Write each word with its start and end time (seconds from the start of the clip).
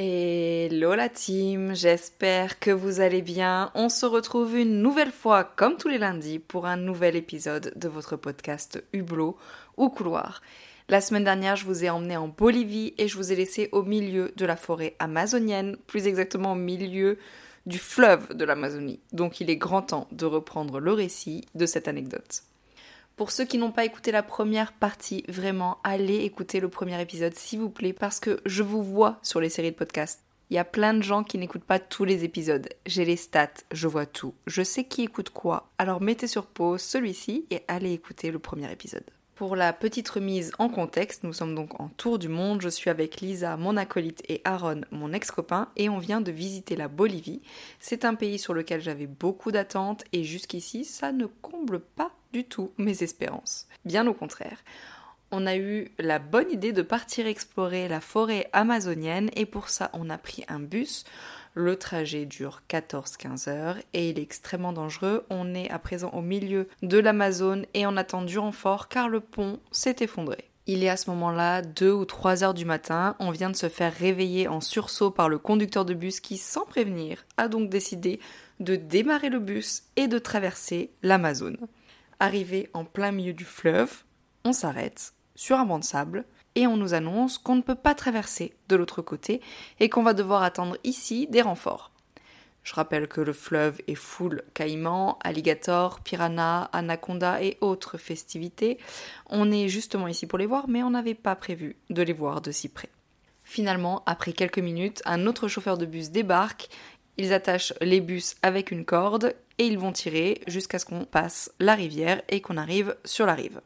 Hello 0.00 0.94
la 0.94 1.08
team, 1.08 1.74
j'espère 1.74 2.60
que 2.60 2.70
vous 2.70 3.00
allez 3.00 3.20
bien. 3.20 3.72
On 3.74 3.88
se 3.88 4.06
retrouve 4.06 4.56
une 4.56 4.80
nouvelle 4.80 5.10
fois, 5.10 5.42
comme 5.42 5.76
tous 5.76 5.88
les 5.88 5.98
lundis, 5.98 6.38
pour 6.38 6.66
un 6.66 6.76
nouvel 6.76 7.16
épisode 7.16 7.72
de 7.74 7.88
votre 7.88 8.14
podcast 8.14 8.80
Hublot 8.92 9.36
ou 9.76 9.88
Couloir. 9.88 10.40
La 10.88 11.00
semaine 11.00 11.24
dernière, 11.24 11.56
je 11.56 11.64
vous 11.64 11.84
ai 11.84 11.90
emmené 11.90 12.16
en 12.16 12.28
Bolivie 12.28 12.94
et 12.96 13.08
je 13.08 13.16
vous 13.16 13.32
ai 13.32 13.34
laissé 13.34 13.70
au 13.72 13.82
milieu 13.82 14.30
de 14.36 14.46
la 14.46 14.54
forêt 14.54 14.94
amazonienne, 15.00 15.76
plus 15.88 16.06
exactement 16.06 16.52
au 16.52 16.54
milieu 16.54 17.18
du 17.66 17.78
fleuve 17.78 18.34
de 18.34 18.44
l'Amazonie. 18.44 19.00
Donc 19.12 19.40
il 19.40 19.50
est 19.50 19.56
grand 19.56 19.82
temps 19.82 20.06
de 20.12 20.26
reprendre 20.26 20.78
le 20.78 20.92
récit 20.92 21.44
de 21.56 21.66
cette 21.66 21.88
anecdote. 21.88 22.44
Pour 23.18 23.32
ceux 23.32 23.44
qui 23.44 23.58
n'ont 23.58 23.72
pas 23.72 23.84
écouté 23.84 24.12
la 24.12 24.22
première 24.22 24.72
partie, 24.72 25.24
vraiment, 25.28 25.78
allez 25.82 26.18
écouter 26.18 26.60
le 26.60 26.68
premier 26.68 27.02
épisode, 27.02 27.34
s'il 27.34 27.58
vous 27.58 27.68
plaît, 27.68 27.92
parce 27.92 28.20
que 28.20 28.38
je 28.46 28.62
vous 28.62 28.84
vois 28.84 29.18
sur 29.22 29.40
les 29.40 29.48
séries 29.48 29.72
de 29.72 29.76
podcasts. 29.76 30.22
Il 30.50 30.54
y 30.54 30.58
a 30.58 30.64
plein 30.64 30.94
de 30.94 31.02
gens 31.02 31.24
qui 31.24 31.36
n'écoutent 31.36 31.64
pas 31.64 31.80
tous 31.80 32.04
les 32.04 32.22
épisodes. 32.22 32.68
J'ai 32.86 33.04
les 33.04 33.16
stats, 33.16 33.48
je 33.72 33.88
vois 33.88 34.06
tout. 34.06 34.34
Je 34.46 34.62
sais 34.62 34.84
qui 34.84 35.02
écoute 35.02 35.30
quoi. 35.30 35.68
Alors 35.78 36.00
mettez 36.00 36.28
sur 36.28 36.46
pause 36.46 36.80
celui-ci 36.80 37.44
et 37.50 37.64
allez 37.66 37.92
écouter 37.92 38.30
le 38.30 38.38
premier 38.38 38.70
épisode. 38.70 39.10
Pour 39.34 39.56
la 39.56 39.72
petite 39.72 40.08
remise 40.08 40.52
en 40.60 40.68
contexte, 40.68 41.24
nous 41.24 41.32
sommes 41.32 41.56
donc 41.56 41.80
en 41.80 41.88
tour 41.88 42.20
du 42.20 42.28
monde. 42.28 42.60
Je 42.60 42.68
suis 42.68 42.88
avec 42.88 43.20
Lisa, 43.20 43.56
mon 43.56 43.76
acolyte, 43.76 44.22
et 44.28 44.40
Aaron, 44.44 44.82
mon 44.92 45.12
ex-copain, 45.12 45.68
et 45.76 45.88
on 45.88 45.98
vient 45.98 46.20
de 46.20 46.32
visiter 46.32 46.76
la 46.76 46.88
Bolivie. 46.88 47.42
C'est 47.80 48.04
un 48.04 48.14
pays 48.14 48.38
sur 48.38 48.54
lequel 48.54 48.80
j'avais 48.80 49.06
beaucoup 49.06 49.52
d'attentes, 49.52 50.04
et 50.12 50.22
jusqu'ici, 50.22 50.84
ça 50.84 51.12
ne 51.12 51.26
comble 51.26 51.80
pas 51.80 52.12
du 52.32 52.44
tout 52.44 52.72
mes 52.78 53.02
espérances. 53.02 53.66
Bien 53.84 54.06
au 54.06 54.14
contraire. 54.14 54.58
On 55.30 55.46
a 55.46 55.56
eu 55.56 55.90
la 55.98 56.18
bonne 56.18 56.50
idée 56.50 56.72
de 56.72 56.80
partir 56.80 57.26
explorer 57.26 57.86
la 57.86 58.00
forêt 58.00 58.48
amazonienne, 58.54 59.28
et 59.36 59.44
pour 59.44 59.68
ça, 59.68 59.90
on 59.92 60.08
a 60.08 60.16
pris 60.16 60.44
un 60.48 60.58
bus. 60.58 61.04
Le 61.52 61.76
trajet 61.76 62.24
dure 62.24 62.62
14-15 62.70 63.50
heures 63.50 63.76
et 63.92 64.10
il 64.10 64.18
est 64.18 64.22
extrêmement 64.22 64.72
dangereux. 64.72 65.26
On 65.28 65.54
est 65.54 65.68
à 65.70 65.78
présent 65.80 66.10
au 66.10 66.20
milieu 66.20 66.68
de 66.82 66.98
l'Amazone 66.98 67.66
et 67.74 67.84
on 67.84 67.96
attend 67.96 68.22
du 68.22 68.38
renfort 68.38 68.88
car 68.88 69.08
le 69.08 69.18
pont 69.18 69.58
s'est 69.72 69.96
effondré. 69.98 70.44
Il 70.66 70.84
est 70.84 70.88
à 70.88 70.96
ce 70.96 71.10
moment-là 71.10 71.62
2 71.62 71.90
ou 71.90 72.04
3 72.04 72.44
heures 72.44 72.54
du 72.54 72.64
matin, 72.64 73.16
on 73.18 73.30
vient 73.30 73.50
de 73.50 73.56
se 73.56 73.70
faire 73.70 73.92
réveiller 73.92 74.46
en 74.48 74.60
sursaut 74.60 75.10
par 75.10 75.28
le 75.28 75.38
conducteur 75.38 75.84
de 75.84 75.94
bus 75.94 76.20
qui, 76.20 76.36
sans 76.36 76.66
prévenir, 76.66 77.24
a 77.38 77.48
donc 77.48 77.70
décidé 77.70 78.20
de 78.60 78.76
démarrer 78.76 79.30
le 79.30 79.38
bus 79.38 79.84
et 79.96 80.08
de 80.08 80.18
traverser 80.18 80.90
l'Amazone. 81.02 81.56
Arrivé 82.20 82.68
en 82.74 82.84
plein 82.84 83.12
milieu 83.12 83.32
du 83.32 83.44
fleuve, 83.44 84.02
on 84.44 84.52
s'arrête 84.52 85.14
sur 85.36 85.56
un 85.56 85.64
banc 85.64 85.78
de 85.78 85.84
sable 85.84 86.24
et 86.56 86.66
on 86.66 86.76
nous 86.76 86.92
annonce 86.92 87.38
qu'on 87.38 87.54
ne 87.54 87.62
peut 87.62 87.76
pas 87.76 87.94
traverser 87.94 88.56
de 88.68 88.74
l'autre 88.74 89.02
côté 89.02 89.40
et 89.78 89.88
qu'on 89.88 90.02
va 90.02 90.14
devoir 90.14 90.42
attendre 90.42 90.76
ici 90.82 91.28
des 91.28 91.42
renforts. 91.42 91.92
Je 92.64 92.74
rappelle 92.74 93.06
que 93.06 93.20
le 93.20 93.32
fleuve 93.32 93.80
est 93.86 93.94
full 93.94 94.42
caïmans, 94.52 95.16
alligators, 95.22 96.00
piranhas, 96.00 96.68
anacondas 96.72 97.40
et 97.40 97.56
autres 97.60 97.98
festivités. 97.98 98.78
On 99.30 99.52
est 99.52 99.68
justement 99.68 100.08
ici 100.08 100.26
pour 100.26 100.38
les 100.38 100.46
voir, 100.46 100.68
mais 100.68 100.82
on 100.82 100.90
n'avait 100.90 101.14
pas 101.14 101.36
prévu 101.36 101.76
de 101.88 102.02
les 102.02 102.12
voir 102.12 102.40
de 102.40 102.50
si 102.50 102.68
près. 102.68 102.90
Finalement, 103.44 104.02
après 104.04 104.34
quelques 104.34 104.58
minutes, 104.58 105.00
un 105.06 105.26
autre 105.26 105.48
chauffeur 105.48 105.78
de 105.78 105.86
bus 105.86 106.10
débarque. 106.10 106.68
Ils 107.18 107.32
attachent 107.32 107.74
les 107.80 108.00
bus 108.00 108.36
avec 108.42 108.70
une 108.70 108.84
corde 108.84 109.34
et 109.58 109.66
ils 109.66 109.78
vont 109.78 109.92
tirer 109.92 110.40
jusqu'à 110.46 110.78
ce 110.78 110.86
qu'on 110.86 111.04
passe 111.04 111.50
la 111.58 111.74
rivière 111.74 112.22
et 112.28 112.40
qu'on 112.40 112.56
arrive 112.56 112.96
sur 113.04 113.26
la 113.26 113.34
rive. 113.34 113.60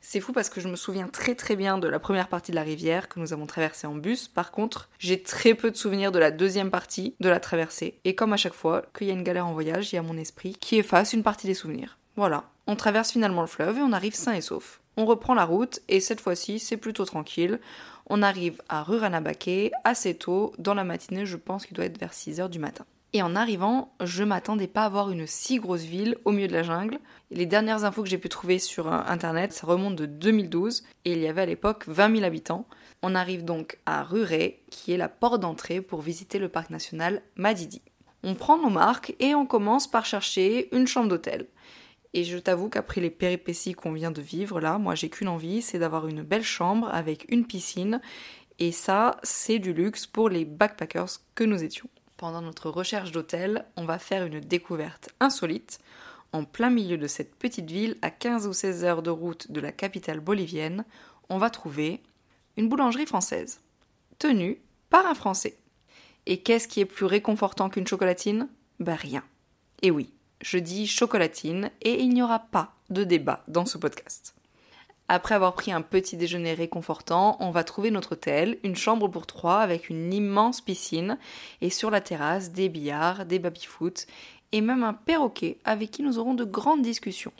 C'est 0.00 0.20
fou 0.20 0.32
parce 0.32 0.50
que 0.50 0.60
je 0.60 0.68
me 0.68 0.76
souviens 0.76 1.08
très 1.08 1.34
très 1.34 1.56
bien 1.56 1.78
de 1.78 1.88
la 1.88 1.98
première 1.98 2.28
partie 2.28 2.50
de 2.50 2.56
la 2.56 2.62
rivière 2.62 3.08
que 3.08 3.18
nous 3.20 3.32
avons 3.32 3.46
traversée 3.46 3.86
en 3.86 3.94
bus. 3.94 4.28
Par 4.28 4.50
contre, 4.50 4.90
j'ai 4.98 5.22
très 5.22 5.54
peu 5.54 5.70
de 5.70 5.76
souvenirs 5.76 6.12
de 6.12 6.18
la 6.18 6.30
deuxième 6.30 6.70
partie 6.70 7.14
de 7.20 7.28
la 7.30 7.40
traversée. 7.40 8.00
Et 8.04 8.14
comme 8.14 8.34
à 8.34 8.36
chaque 8.36 8.52
fois 8.52 8.84
qu'il 8.96 9.06
y 9.06 9.10
a 9.10 9.14
une 9.14 9.22
galère 9.22 9.46
en 9.46 9.54
voyage, 9.54 9.92
il 9.92 9.96
y 9.96 9.98
a 9.98 10.02
mon 10.02 10.18
esprit 10.18 10.56
qui 10.60 10.76
efface 10.76 11.14
une 11.14 11.22
partie 11.22 11.46
des 11.46 11.54
souvenirs. 11.54 11.96
Voilà. 12.16 12.44
On 12.66 12.76
traverse 12.76 13.12
finalement 13.12 13.42
le 13.42 13.46
fleuve 13.46 13.78
et 13.78 13.82
on 13.82 13.92
arrive 13.92 14.14
sain 14.14 14.32
et 14.32 14.40
sauf. 14.40 14.80
On 14.96 15.06
reprend 15.06 15.34
la 15.34 15.44
route 15.44 15.80
et 15.88 16.00
cette 16.00 16.20
fois-ci 16.20 16.58
c'est 16.58 16.76
plutôt 16.76 17.04
tranquille. 17.04 17.60
On 18.06 18.22
arrive 18.22 18.62
à 18.68 18.82
Ruranabaque 18.82 19.72
assez 19.84 20.14
tôt, 20.14 20.52
dans 20.58 20.74
la 20.74 20.84
matinée 20.84 21.26
je 21.26 21.36
pense 21.36 21.66
qu'il 21.66 21.76
doit 21.76 21.86
être 21.86 21.98
vers 21.98 22.12
6h 22.12 22.48
du 22.48 22.58
matin. 22.58 22.84
Et 23.14 23.22
en 23.22 23.36
arrivant, 23.36 23.94
je 24.02 24.24
m'attendais 24.24 24.66
pas 24.66 24.86
à 24.86 24.88
voir 24.88 25.08
une 25.08 25.28
si 25.28 25.60
grosse 25.60 25.84
ville 25.84 26.16
au 26.24 26.32
milieu 26.32 26.48
de 26.48 26.52
la 26.52 26.64
jungle. 26.64 26.98
Les 27.30 27.46
dernières 27.46 27.84
infos 27.84 28.02
que 28.02 28.08
j'ai 28.08 28.18
pu 28.18 28.28
trouver 28.28 28.58
sur 28.58 28.88
euh, 28.88 28.98
internet, 29.06 29.52
ça 29.52 29.68
remonte 29.68 29.94
de 29.94 30.04
2012 30.04 30.82
et 31.04 31.12
il 31.12 31.18
y 31.18 31.28
avait 31.28 31.42
à 31.42 31.46
l'époque 31.46 31.84
20 31.86 32.16
000 32.16 32.24
habitants. 32.24 32.66
On 33.04 33.14
arrive 33.14 33.44
donc 33.44 33.78
à 33.86 34.02
Ruré, 34.02 34.64
qui 34.68 34.90
est 34.90 34.96
la 34.96 35.08
porte 35.08 35.40
d'entrée 35.40 35.80
pour 35.80 36.00
visiter 36.00 36.40
le 36.40 36.48
parc 36.48 36.70
national 36.70 37.22
Madidi. 37.36 37.82
On 38.24 38.34
prend 38.34 38.58
nos 38.58 38.70
marques 38.70 39.14
et 39.20 39.36
on 39.36 39.46
commence 39.46 39.88
par 39.88 40.04
chercher 40.04 40.74
une 40.74 40.88
chambre 40.88 41.08
d'hôtel. 41.08 41.46
Et 42.14 42.24
je 42.24 42.38
t'avoue 42.38 42.70
qu'après 42.70 43.02
les 43.02 43.10
péripéties 43.10 43.74
qu'on 43.74 43.92
vient 43.92 44.10
de 44.10 44.22
vivre 44.22 44.60
là, 44.60 44.78
moi 44.78 44.94
j'ai 44.94 45.10
qu'une 45.10 45.28
envie, 45.28 45.60
c'est 45.60 45.78
d'avoir 45.78 46.06
une 46.06 46.22
belle 46.22 46.44
chambre 46.44 46.88
avec 46.92 47.26
une 47.28 47.46
piscine. 47.46 48.00
Et 48.58 48.72
ça, 48.72 49.18
c'est 49.22 49.58
du 49.58 49.72
luxe 49.72 50.06
pour 50.06 50.28
les 50.28 50.44
backpackers 50.46 51.18
que 51.34 51.44
nous 51.44 51.62
étions 51.62 51.88
pendant 52.24 52.40
notre 52.40 52.70
recherche 52.70 53.12
d'hôtel, 53.12 53.66
on 53.76 53.84
va 53.84 53.98
faire 53.98 54.24
une 54.24 54.40
découverte 54.40 55.10
insolite. 55.20 55.78
En 56.32 56.44
plein 56.44 56.70
milieu 56.70 56.96
de 56.96 57.06
cette 57.06 57.34
petite 57.34 57.70
ville, 57.70 57.98
à 58.00 58.10
15 58.10 58.46
ou 58.46 58.54
16 58.54 58.84
heures 58.84 59.02
de 59.02 59.10
route 59.10 59.52
de 59.52 59.60
la 59.60 59.72
capitale 59.72 60.20
bolivienne, 60.20 60.86
on 61.28 61.36
va 61.36 61.50
trouver 61.50 62.02
une 62.56 62.70
boulangerie 62.70 63.04
française, 63.04 63.60
tenue 64.18 64.58
par 64.88 65.06
un 65.06 65.14
Français. 65.14 65.58
Et 66.24 66.40
qu'est-ce 66.40 66.66
qui 66.66 66.80
est 66.80 66.86
plus 66.86 67.04
réconfortant 67.04 67.68
qu'une 67.68 67.86
chocolatine? 67.86 68.48
Ben 68.80 68.94
rien. 68.94 69.22
Et 69.82 69.90
oui, 69.90 70.10
je 70.40 70.58
dis 70.58 70.86
chocolatine 70.86 71.70
et 71.82 72.00
il 72.00 72.10
n'y 72.10 72.22
aura 72.22 72.38
pas 72.38 72.74
de 72.90 73.04
débat 73.04 73.44
dans 73.48 73.66
ce 73.66 73.78
podcast. 73.78 74.34
Après 75.08 75.34
avoir 75.34 75.54
pris 75.54 75.70
un 75.70 75.82
petit 75.82 76.16
déjeuner 76.16 76.54
réconfortant, 76.54 77.36
on 77.40 77.50
va 77.50 77.62
trouver 77.62 77.90
notre 77.90 78.12
hôtel, 78.12 78.58
une 78.62 78.76
chambre 78.76 79.08
pour 79.08 79.26
trois 79.26 79.60
avec 79.60 79.90
une 79.90 80.14
immense 80.14 80.62
piscine 80.62 81.18
et 81.60 81.68
sur 81.68 81.90
la 81.90 82.00
terrasse 82.00 82.52
des 82.52 82.70
billards, 82.70 83.26
des 83.26 83.38
baby-foot 83.38 84.06
et 84.52 84.62
même 84.62 84.82
un 84.82 84.94
perroquet 84.94 85.58
avec 85.64 85.90
qui 85.90 86.02
nous 86.02 86.18
aurons 86.18 86.34
de 86.34 86.44
grandes 86.44 86.82
discussions. 86.82 87.32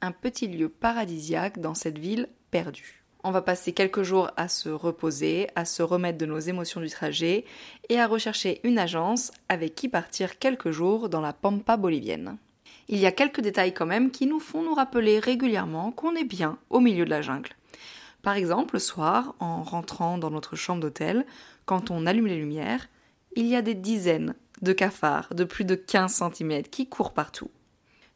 Un 0.00 0.12
petit 0.12 0.48
lieu 0.48 0.68
paradisiaque 0.68 1.60
dans 1.60 1.74
cette 1.74 1.98
ville 1.98 2.28
perdue. 2.50 3.01
On 3.24 3.30
va 3.30 3.42
passer 3.42 3.72
quelques 3.72 4.02
jours 4.02 4.30
à 4.36 4.48
se 4.48 4.68
reposer, 4.68 5.48
à 5.54 5.64
se 5.64 5.82
remettre 5.82 6.18
de 6.18 6.26
nos 6.26 6.38
émotions 6.38 6.80
du 6.80 6.90
trajet 6.90 7.44
et 7.88 8.00
à 8.00 8.06
rechercher 8.06 8.60
une 8.64 8.78
agence 8.78 9.30
avec 9.48 9.74
qui 9.74 9.88
partir 9.88 10.38
quelques 10.38 10.70
jours 10.70 11.08
dans 11.08 11.20
la 11.20 11.32
pampa 11.32 11.76
bolivienne 11.76 12.36
il 12.88 12.98
y 12.98 13.06
a 13.06 13.12
quelques 13.12 13.40
détails 13.40 13.72
quand 13.72 13.86
même 13.86 14.10
qui 14.10 14.26
nous 14.26 14.38
font 14.38 14.62
nous 14.62 14.74
rappeler 14.74 15.18
régulièrement 15.18 15.92
qu'on 15.92 16.14
est 16.14 16.24
bien 16.24 16.58
au 16.70 16.80
milieu 16.80 17.04
de 17.04 17.10
la 17.10 17.22
jungle. 17.22 17.50
Par 18.22 18.34
exemple, 18.34 18.74
le 18.74 18.80
soir, 18.80 19.34
en 19.40 19.62
rentrant 19.62 20.18
dans 20.18 20.30
notre 20.30 20.56
chambre 20.56 20.80
d'hôtel, 20.80 21.24
quand 21.64 21.90
on 21.90 22.06
allume 22.06 22.26
les 22.26 22.36
lumières, 22.36 22.88
il 23.34 23.46
y 23.46 23.56
a 23.56 23.62
des 23.62 23.74
dizaines 23.74 24.34
de 24.60 24.72
cafards 24.72 25.34
de 25.34 25.44
plus 25.44 25.64
de 25.64 25.74
15 25.74 26.22
cm 26.34 26.62
qui 26.64 26.86
courent 26.86 27.14
partout. 27.14 27.50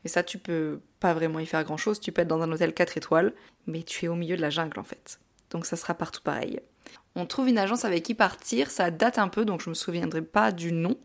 Et 0.07 0.09
ça, 0.09 0.23
tu 0.23 0.39
peux 0.39 0.79
pas 1.01 1.15
vraiment 1.15 1.41
y 1.41 1.47
faire 1.47 1.65
grand 1.65 1.77
chose, 1.77 1.99
tu 1.99 2.13
peux 2.13 2.23
être 2.23 2.29
dans 2.29 2.41
un 2.41 2.53
hôtel 2.53 2.73
4 2.73 2.97
étoiles, 2.97 3.33
mais 3.67 3.83
tu 3.83 4.05
es 4.05 4.09
au 4.09 4.15
milieu 4.15 4.37
de 4.37 4.41
la 4.41 4.51
jungle 4.51 4.79
en 4.79 4.85
fait. 4.85 5.19
Donc 5.51 5.67
ça 5.67 5.75
sera 5.75 5.95
partout 5.95 6.23
pareil. 6.23 6.61
On 7.17 7.27
trouve 7.27 7.49
une 7.49 7.59
agence 7.59 7.85
avec 7.85 8.05
qui 8.05 8.15
partir, 8.15 8.71
ça 8.71 8.93
date 8.93 9.19
un 9.19 9.27
peu, 9.27 9.45
donc 9.45 9.63
je 9.63 9.69
me 9.69 9.75
souviendrai 9.75 10.23
pas 10.23 10.53
du 10.53 10.71
nom. 10.71 10.97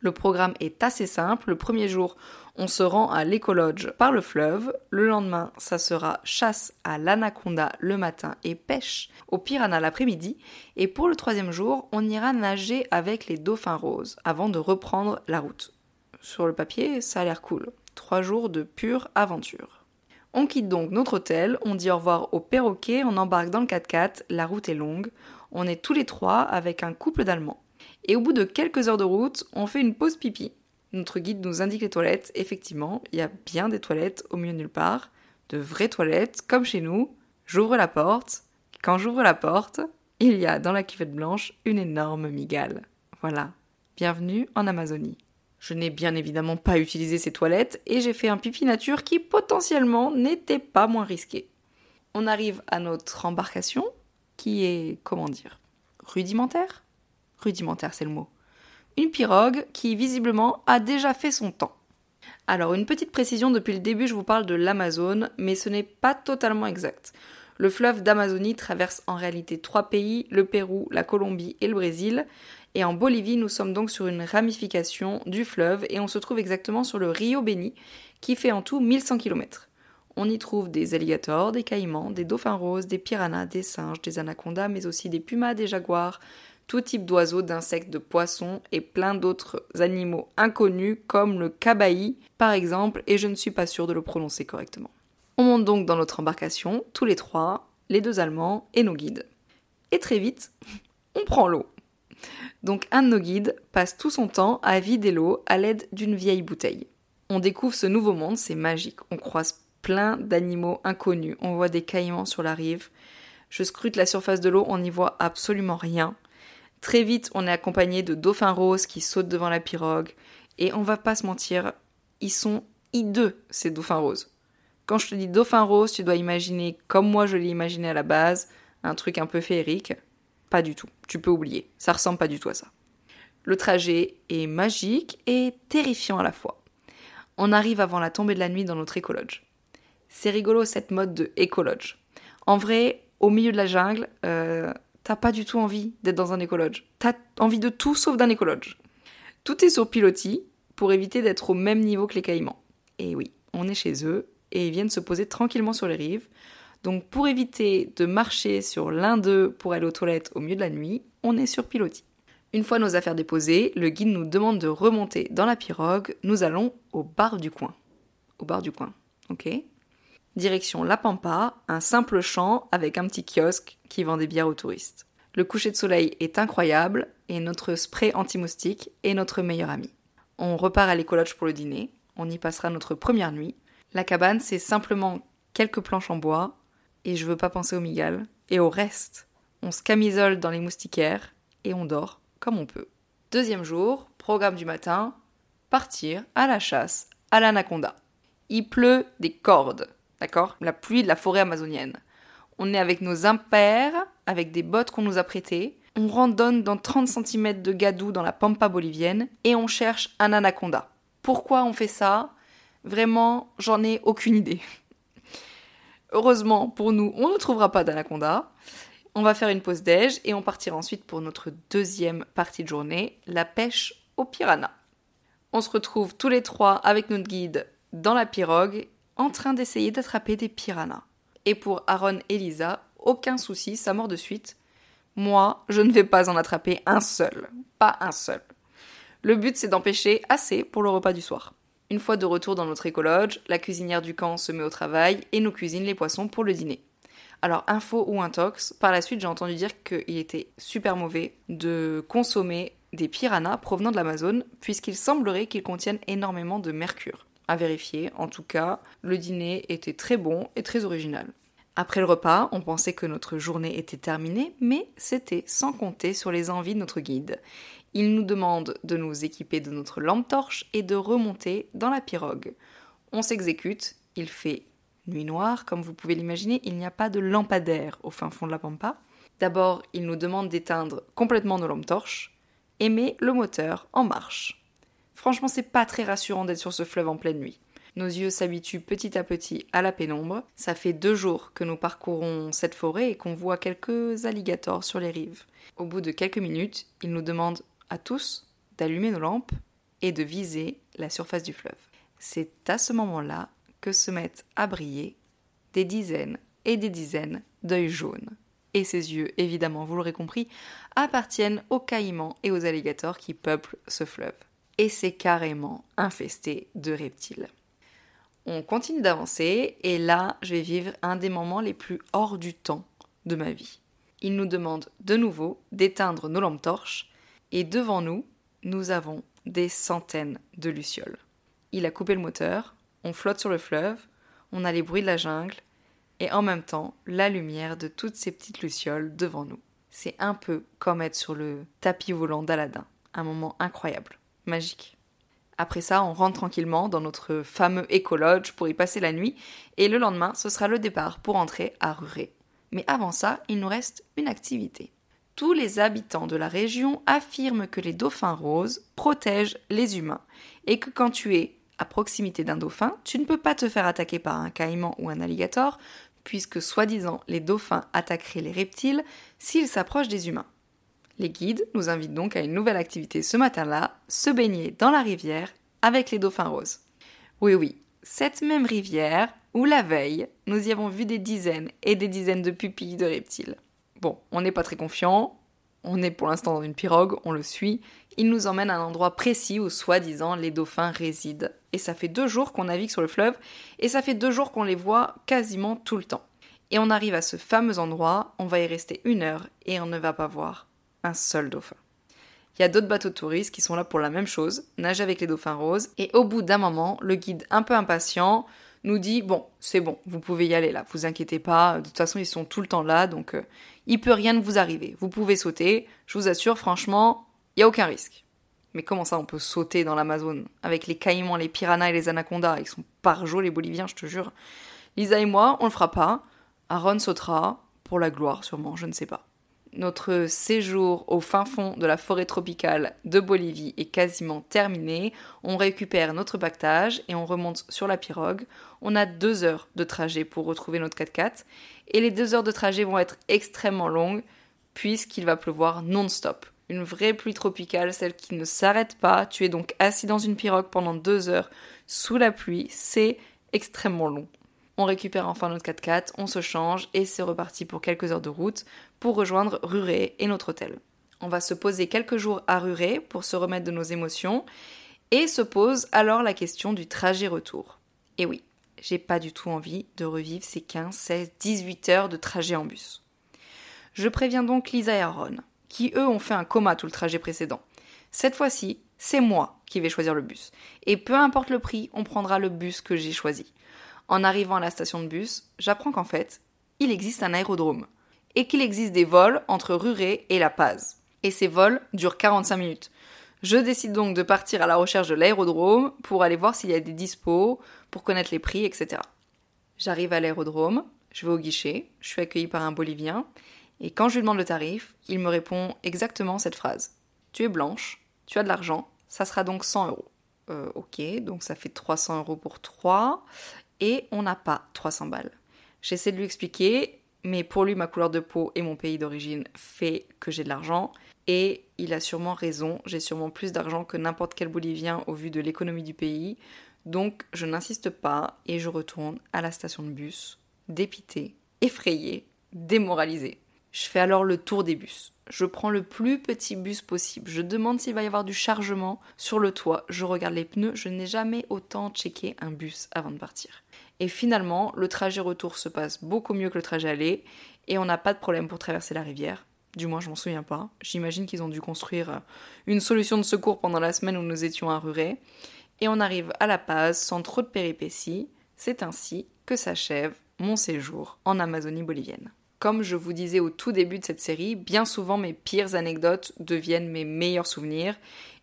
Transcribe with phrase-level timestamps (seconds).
[0.00, 1.50] Le programme est assez simple.
[1.50, 2.16] Le premier jour,
[2.56, 4.72] on se rend à l'écolodge par le fleuve.
[4.88, 10.38] Le lendemain, ça sera chasse à l'anaconda le matin et pêche au piranha l'après-midi.
[10.76, 15.20] Et pour le troisième jour, on ira nager avec les dauphins roses avant de reprendre
[15.28, 15.74] la route.
[16.22, 17.70] Sur le papier, ça a l'air cool.
[17.98, 19.84] Trois jours de pure aventure.
[20.32, 23.66] On quitte donc notre hôtel, on dit au revoir au perroquet, on embarque dans le
[23.66, 25.10] 4x4, la route est longue.
[25.50, 27.60] On est tous les trois avec un couple d'Allemands.
[28.04, 30.52] Et au bout de quelques heures de route, on fait une pause pipi.
[30.92, 32.30] Notre guide nous indique les toilettes.
[32.36, 35.10] Effectivement, il y a bien des toilettes au milieu nulle part.
[35.48, 37.16] De vraies toilettes, comme chez nous.
[37.46, 38.44] J'ouvre la porte.
[38.80, 39.80] Quand j'ouvre la porte,
[40.20, 42.82] il y a dans la cuvette blanche une énorme migale.
[43.22, 43.50] Voilà.
[43.96, 45.18] Bienvenue en Amazonie.
[45.58, 49.18] Je n'ai bien évidemment pas utilisé ces toilettes et j'ai fait un pipi nature qui
[49.18, 51.48] potentiellement n'était pas moins risqué.
[52.14, 53.84] On arrive à notre embarcation
[54.36, 55.60] qui est, comment dire,
[56.04, 56.84] rudimentaire?
[57.38, 58.28] Rudimentaire c'est le mot.
[58.96, 61.76] Une pirogue qui visiblement a déjà fait son temps.
[62.46, 65.82] Alors une petite précision, depuis le début je vous parle de l'Amazone, mais ce n'est
[65.82, 67.12] pas totalement exact.
[67.60, 72.24] Le fleuve d'Amazonie traverse en réalité trois pays, le Pérou, la Colombie et le Brésil.
[72.76, 76.38] Et en Bolivie, nous sommes donc sur une ramification du fleuve et on se trouve
[76.38, 77.74] exactement sur le Rio Beni,
[78.20, 79.68] qui fait en tout 1100 km.
[80.14, 84.20] On y trouve des alligators, des caïmans, des dauphins roses, des piranhas, des singes, des
[84.20, 86.20] anacondas, mais aussi des pumas, des jaguars,
[86.68, 92.52] tout type d'oiseaux, d'insectes, de poissons et plein d'autres animaux inconnus comme le cabaï par
[92.52, 94.90] exemple, et je ne suis pas sûre de le prononcer correctement.
[95.40, 99.24] On monte donc dans notre embarcation, tous les trois, les deux Allemands et nos guides.
[99.92, 100.50] Et très vite,
[101.14, 101.66] on prend l'eau.
[102.64, 106.16] Donc un de nos guides passe tout son temps à vider l'eau à l'aide d'une
[106.16, 106.88] vieille bouteille.
[107.30, 108.98] On découvre ce nouveau monde, c'est magique.
[109.12, 112.88] On croise plein d'animaux inconnus, on voit des caïmans sur la rive.
[113.48, 116.16] Je scrute la surface de l'eau, on n'y voit absolument rien.
[116.80, 120.10] Très vite, on est accompagné de dauphins roses qui sautent devant la pirogue.
[120.58, 121.74] Et on va pas se mentir,
[122.20, 124.32] ils sont hideux, ces dauphins roses.
[124.88, 127.92] Quand je te dis dauphin rose, tu dois imaginer, comme moi je l'ai imaginé à
[127.92, 128.48] la base,
[128.82, 129.92] un truc un peu féerique.
[130.48, 130.88] Pas du tout.
[131.06, 131.70] Tu peux oublier.
[131.76, 132.68] Ça ressemble pas du tout à ça.
[133.44, 136.62] Le trajet est magique et terrifiant à la fois.
[137.36, 139.46] On arrive avant la tombée de la nuit dans notre écologe.
[140.08, 142.02] C'est rigolo cette mode de écologe.
[142.46, 144.72] En vrai, au milieu de la jungle, euh,
[145.04, 146.86] t'as pas du tout envie d'être dans un écologe.
[146.98, 148.78] T'as envie de tout sauf d'un écologe.
[149.44, 150.44] Tout est sur pilotis
[150.76, 152.62] pour éviter d'être au même niveau que les caïmans.
[152.98, 156.28] Et oui, on est chez eux, et viennent se poser tranquillement sur les rives.
[156.82, 160.60] Donc pour éviter de marcher sur l'un d'eux pour aller aux toilettes au milieu de
[160.60, 162.04] la nuit, on est sur pilotis.
[162.54, 166.16] Une fois nos affaires déposées, le guide nous demande de remonter dans la pirogue.
[166.22, 167.74] Nous allons au bar du coin.
[168.38, 168.94] Au bar du coin,
[169.28, 169.48] ok
[170.36, 174.54] Direction La Pampa, un simple champ avec un petit kiosque qui vend des bières aux
[174.54, 175.06] touristes.
[175.34, 179.92] Le coucher de soleil est incroyable et notre spray anti-moustique est notre meilleur ami.
[180.38, 181.90] On repart à l'écologe pour le dîner.
[182.16, 183.56] On y passera notre première nuit
[183.92, 185.20] la cabane, c'est simplement
[185.54, 186.56] quelques planches en bois,
[187.04, 188.26] et je veux pas penser au migales.
[188.50, 189.28] Et au reste,
[189.62, 192.88] on se camisole dans les moustiquaires, et on dort comme on peut.
[193.30, 195.14] Deuxième jour, programme du matin,
[195.70, 197.96] partir à la chasse à l'anaconda.
[198.48, 199.88] Il pleut des cordes,
[200.20, 200.56] d'accord?
[200.60, 201.94] La pluie de la forêt amazonienne.
[202.58, 205.78] On est avec nos impairs, avec des bottes qu'on nous a prêtées.
[205.96, 210.32] On randonne dans 30 cm de gadou dans la pampa bolivienne et on cherche un
[210.32, 210.90] anaconda.
[211.22, 212.30] Pourquoi on fait ça?
[212.88, 214.62] Vraiment, j'en ai aucune idée.
[216.12, 218.50] Heureusement pour nous, on ne trouvera pas d'anaconda.
[219.14, 222.68] On va faire une pause déj et on partira ensuite pour notre deuxième partie de
[222.68, 224.70] journée, la pêche au piranha.
[225.52, 229.90] On se retrouve tous les trois avec notre guide dans la pirogue en train d'essayer
[229.90, 231.02] d'attraper des piranhas.
[231.44, 234.56] Et pour Aaron et Lisa, aucun souci, ça mord de suite.
[235.14, 237.50] Moi, je ne vais pas en attraper un seul.
[237.78, 238.40] Pas un seul.
[239.20, 241.52] Le but, c'est d'empêcher assez pour le repas du soir.
[241.90, 245.20] Une fois de retour dans notre écologe, la cuisinière du camp se met au travail
[245.32, 246.82] et nous cuisine les poissons pour le dîner.
[247.40, 252.04] Alors, info ou intox, par la suite j'ai entendu dire qu'il était super mauvais de
[252.06, 257.26] consommer des piranhas provenant de l'Amazone, puisqu'il semblerait qu'ils contiennent énormément de mercure.
[257.46, 261.26] À vérifier, en tout cas, le dîner était très bon et très original.
[261.80, 266.32] Après le repas, on pensait que notre journée était terminée, mais c'était sans compter sur
[266.32, 267.40] les envies de notre guide.
[267.94, 272.00] Il nous demande de nous équiper de notre lampe torche et de remonter dans la
[272.00, 272.54] pirogue.
[273.12, 274.64] On s'exécute, il fait
[275.06, 278.46] nuit noire, comme vous pouvez l'imaginer, il n'y a pas de lampadaire au fin fond
[278.46, 278.98] de la pampa.
[279.40, 282.36] D'abord, il nous demande d'éteindre complètement nos lampes torches
[282.80, 284.62] et met le moteur en marche.
[285.14, 287.58] Franchement, c'est pas très rassurant d'être sur ce fleuve en pleine nuit.
[287.96, 290.44] Nos yeux s'habituent petit à petit à la pénombre.
[290.54, 295.00] Ça fait deux jours que nous parcourons cette forêt et qu'on voit quelques alligators sur
[295.00, 295.44] les rives.
[295.76, 299.52] Au bout de quelques minutes, il nous demande à tous d'allumer nos lampes
[300.02, 301.74] et de viser la surface du fleuve.
[302.18, 303.48] C'est à ce moment-là
[303.80, 305.16] que se mettent à briller
[305.72, 308.30] des dizaines et des dizaines d'œils jaunes.
[308.74, 310.48] Et ces yeux, évidemment, vous l'aurez compris,
[310.94, 314.34] appartiennent aux caïmans et aux alligators qui peuplent ce fleuve.
[314.76, 317.48] Et c'est carrément infesté de reptiles.
[318.46, 322.54] On continue d'avancer et là, je vais vivre un des moments les plus hors du
[322.54, 322.86] temps
[323.26, 323.80] de ma vie.
[324.20, 327.10] Il nous demande de nouveau d'éteindre nos lampes torches
[327.52, 328.26] et devant nous,
[328.62, 331.18] nous avons des centaines de lucioles.
[331.72, 332.74] Il a coupé le moteur,
[333.04, 333.98] on flotte sur le fleuve,
[334.52, 335.56] on a les bruits de la jungle,
[336.20, 339.60] et en même temps la lumière de toutes ces petites lucioles devant nous.
[339.90, 342.86] C'est un peu comme être sur le tapis volant d'Aladin.
[343.14, 344.96] Un moment incroyable, magique.
[345.56, 349.34] Après ça, on rentre tranquillement dans notre fameux écologe pour y passer la nuit,
[349.76, 352.32] et le lendemain, ce sera le départ pour entrer à Ruré.
[352.70, 354.92] Mais avant ça, il nous reste une activité
[355.38, 360.20] tous les habitants de la région affirment que les dauphins roses protègent les humains
[360.66, 363.86] et que quand tu es à proximité d'un dauphin, tu ne peux pas te faire
[363.86, 365.78] attaquer par un caïman ou un alligator,
[366.24, 369.04] puisque soi-disant les dauphins attaqueraient les reptiles
[369.38, 370.46] s'ils s'approchent des humains.
[371.20, 375.02] Les guides nous invitent donc à une nouvelle activité ce matin-là, se baigner dans la
[375.02, 376.80] rivière avec les dauphins roses.
[377.40, 381.94] Oui oui, cette même rivière où la veille, nous y avons vu des dizaines et
[381.94, 383.54] des dizaines de pupilles de reptiles.
[384.00, 385.38] Bon, on n'est pas très confiant,
[385.84, 387.80] on est pour l'instant dans une pirogue, on le suit,
[388.16, 391.50] il nous emmène à un endroit précis où soi-disant les dauphins résident.
[391.72, 393.36] Et ça fait deux jours qu'on navigue sur le fleuve,
[393.78, 396.24] et ça fait deux jours qu'on les voit quasiment tout le temps.
[396.70, 399.86] Et on arrive à ce fameux endroit, on va y rester une heure, et on
[399.86, 400.66] ne va pas voir
[401.02, 401.76] un seul dauphin.
[402.58, 405.02] Il y a d'autres bateaux de touristes qui sont là pour la même chose, nager
[405.02, 408.46] avec les dauphins roses, et au bout d'un moment, le guide un peu impatient
[408.84, 411.96] nous dit bon, c'est bon, vous pouvez y aller là, vous inquiétez pas, de toute
[411.96, 413.42] façon ils sont tout le temps là, donc euh,
[413.86, 414.96] il peut rien vous arriver.
[415.00, 418.24] Vous pouvez sauter, je vous assure, franchement, il y a aucun risque.
[418.74, 422.08] Mais comment ça on peut sauter dans l'Amazone avec les caïmans, les piranhas et les
[422.08, 422.60] anacondas?
[422.60, 424.32] Ils sont parjo les Boliviens, je te jure.
[424.96, 426.22] Lisa et moi, on le fera pas.
[426.68, 429.27] Aaron sautera pour la gloire, sûrement, je ne sais pas.
[429.78, 435.12] Notre séjour au fin fond de la forêt tropicale de Bolivie est quasiment terminé.
[435.44, 438.44] On récupère notre pactage et on remonte sur la pirogue.
[438.82, 441.44] On a deux heures de trajet pour retrouver notre 4x4
[441.92, 444.24] et les deux heures de trajet vont être extrêmement longues
[444.74, 446.44] puisqu'il va pleuvoir non-stop.
[446.68, 449.26] Une vraie pluie tropicale, celle qui ne s'arrête pas.
[449.26, 451.50] Tu es donc assis dans une pirogue pendant deux heures
[451.86, 452.66] sous la pluie.
[452.68, 453.16] C'est
[453.52, 454.26] extrêmement long.
[454.80, 458.28] On récupère enfin notre 4x4, on se change et c'est reparti pour quelques heures de
[458.28, 458.64] route
[459.00, 460.78] pour rejoindre Ruré et notre hôtel.
[461.20, 464.46] On va se poser quelques jours à Ruré pour se remettre de nos émotions
[465.10, 467.80] et se pose alors la question du trajet retour.
[468.18, 468.44] Et oui,
[468.80, 472.64] j'ai pas du tout envie de revivre ces 15, 16, 18 heures de trajet en
[472.64, 473.02] bus.
[473.94, 477.18] Je préviens donc Lisa et Aaron, qui eux ont fait un coma tout le trajet
[477.18, 477.60] précédent.
[478.12, 480.52] Cette fois-ci, c'est moi qui vais choisir le bus.
[480.86, 483.52] Et peu importe le prix, on prendra le bus que j'ai choisi.
[484.08, 486.40] En arrivant à la station de bus, j'apprends qu'en fait,
[486.80, 487.86] il existe un aérodrome
[488.34, 490.96] et qu'il existe des vols entre Ruré et La Paz.
[491.22, 492.90] Et ces vols durent 45 minutes.
[493.42, 496.74] Je décide donc de partir à la recherche de l'aérodrome pour aller voir s'il y
[496.74, 497.60] a des dispos,
[497.90, 499.00] pour connaître les prix, etc.
[499.76, 503.26] J'arrive à l'aérodrome, je vais au guichet, je suis accueilli par un Bolivien,
[503.80, 506.94] et quand je lui demande le tarif, il me répond exactement cette phrase.
[507.32, 510.10] Tu es blanche, tu as de l'argent, ça sera donc 100 euros.
[510.50, 513.24] Euh, ok, donc ça fait 300 euros pour 3,
[513.80, 515.30] et on n'a pas 300 balles.
[515.82, 519.44] J'essaie de lui expliquer, mais pour lui, ma couleur de peau et mon pays d'origine
[519.54, 520.92] fait que j'ai de l'argent.
[521.26, 525.30] Et il a sûrement raison, j'ai sûrement plus d'argent que n'importe quel Bolivien au vu
[525.30, 526.38] de l'économie du pays.
[526.86, 533.38] Donc je n'insiste pas et je retourne à la station de bus, dépité, effrayé, démoralisé.
[533.78, 535.12] Je fais alors le tour des bus.
[535.30, 537.30] Je prends le plus petit bus possible.
[537.30, 539.84] Je demande s'il va y avoir du chargement sur le toit.
[539.88, 540.74] Je regarde les pneus.
[540.74, 543.62] Je n'ai jamais autant checké un bus avant de partir.
[544.00, 547.22] Et finalement, le trajet retour se passe beaucoup mieux que le trajet aller
[547.68, 549.46] et on n'a pas de problème pour traverser la rivière.
[549.76, 550.70] Du moins, je m'en souviens pas.
[550.80, 552.22] J'imagine qu'ils ont dû construire
[552.66, 555.18] une solution de secours pendant la semaine où nous étions à Ruré.
[555.80, 558.28] Et on arrive à La Paz sans trop de péripéties.
[558.56, 562.32] C'est ainsi que s'achève mon séjour en Amazonie bolivienne.
[562.58, 566.32] Comme je vous disais au tout début de cette série, bien souvent mes pires anecdotes
[566.40, 567.94] deviennent mes meilleurs souvenirs.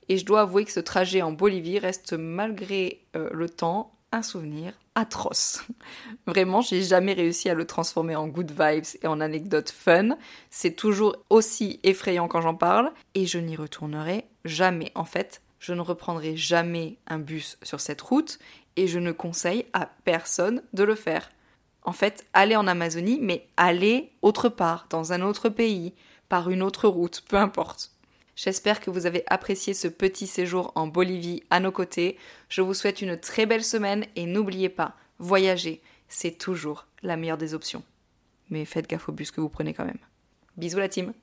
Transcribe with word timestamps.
Et 0.07 0.17
je 0.17 0.25
dois 0.25 0.41
avouer 0.41 0.63
que 0.63 0.72
ce 0.72 0.79
trajet 0.79 1.22
en 1.22 1.31
Bolivie 1.31 1.79
reste 1.79 2.13
malgré 2.13 3.01
euh, 3.15 3.29
le 3.34 3.50
temps 3.50 3.91
un 4.12 4.22
souvenir 4.22 4.74
atroce. 4.93 5.65
Vraiment, 6.27 6.62
j'ai 6.62 6.81
jamais 6.81 7.12
réussi 7.12 7.50
à 7.50 7.53
le 7.53 7.65
transformer 7.65 8.15
en 8.15 8.27
good 8.27 8.51
vibes 8.51 8.86
et 9.01 9.07
en 9.07 9.19
anecdotes 9.19 9.72
fun. 9.72 10.17
C'est 10.50 10.75
toujours 10.75 11.17
aussi 11.29 11.81
effrayant 11.84 12.29
quand 12.29 12.41
j'en 12.41 12.55
parle 12.55 12.93
et 13.15 13.25
je 13.25 13.39
n'y 13.39 13.57
retournerai 13.57 14.25
jamais. 14.45 14.91
En 14.95 15.05
fait, 15.05 15.41
je 15.60 15.74
ne 15.74 15.81
reprendrai 15.81 16.38
jamais 16.38 16.98
un 17.07 17.19
bus 17.19 17.57
sur 17.63 17.81
cette 17.81 18.01
route 18.01 18.39
et 18.77 18.88
je 18.88 19.00
ne 19.00 19.12
conseille 19.12 19.65
à 19.74 19.89
personne 20.05 20.62
de 20.74 20.84
le 20.84 20.95
faire. 20.95 21.29
En 21.85 21.93
fait, 21.93 22.25
aller 22.33 22.55
en 22.55 22.65
Amazonie, 22.65 23.19
mais 23.21 23.47
aller 23.57 24.11
autre 24.23 24.49
part, 24.49 24.87
dans 24.89 25.13
un 25.13 25.21
autre 25.21 25.49
pays, 25.49 25.93
par 26.27 26.49
une 26.49 26.63
autre 26.63 26.87
route, 26.87 27.21
peu 27.27 27.37
importe. 27.37 27.91
J'espère 28.35 28.81
que 28.81 28.89
vous 28.89 29.05
avez 29.05 29.23
apprécié 29.27 29.73
ce 29.73 29.87
petit 29.87 30.27
séjour 30.27 30.71
en 30.75 30.87
Bolivie 30.87 31.43
à 31.51 31.59
nos 31.59 31.71
côtés. 31.71 32.17
Je 32.49 32.61
vous 32.61 32.73
souhaite 32.73 33.01
une 33.01 33.17
très 33.17 33.45
belle 33.45 33.63
semaine 33.63 34.05
et 34.15 34.25
n'oubliez 34.25 34.67
pas, 34.67 34.95
voyager, 35.19 35.81
c'est 36.09 36.37
toujours 36.37 36.87
la 37.03 37.17
meilleure 37.17 37.37
des 37.37 37.53
options. 37.53 37.83
Mais 38.49 38.65
faites 38.65 38.89
gaffe 38.89 39.07
au 39.07 39.11
bus 39.11 39.31
que 39.31 39.39
vous 39.39 39.49
prenez 39.49 39.73
quand 39.73 39.85
même. 39.85 39.99
Bisous 40.57 40.79
la 40.79 40.89
team 40.89 41.13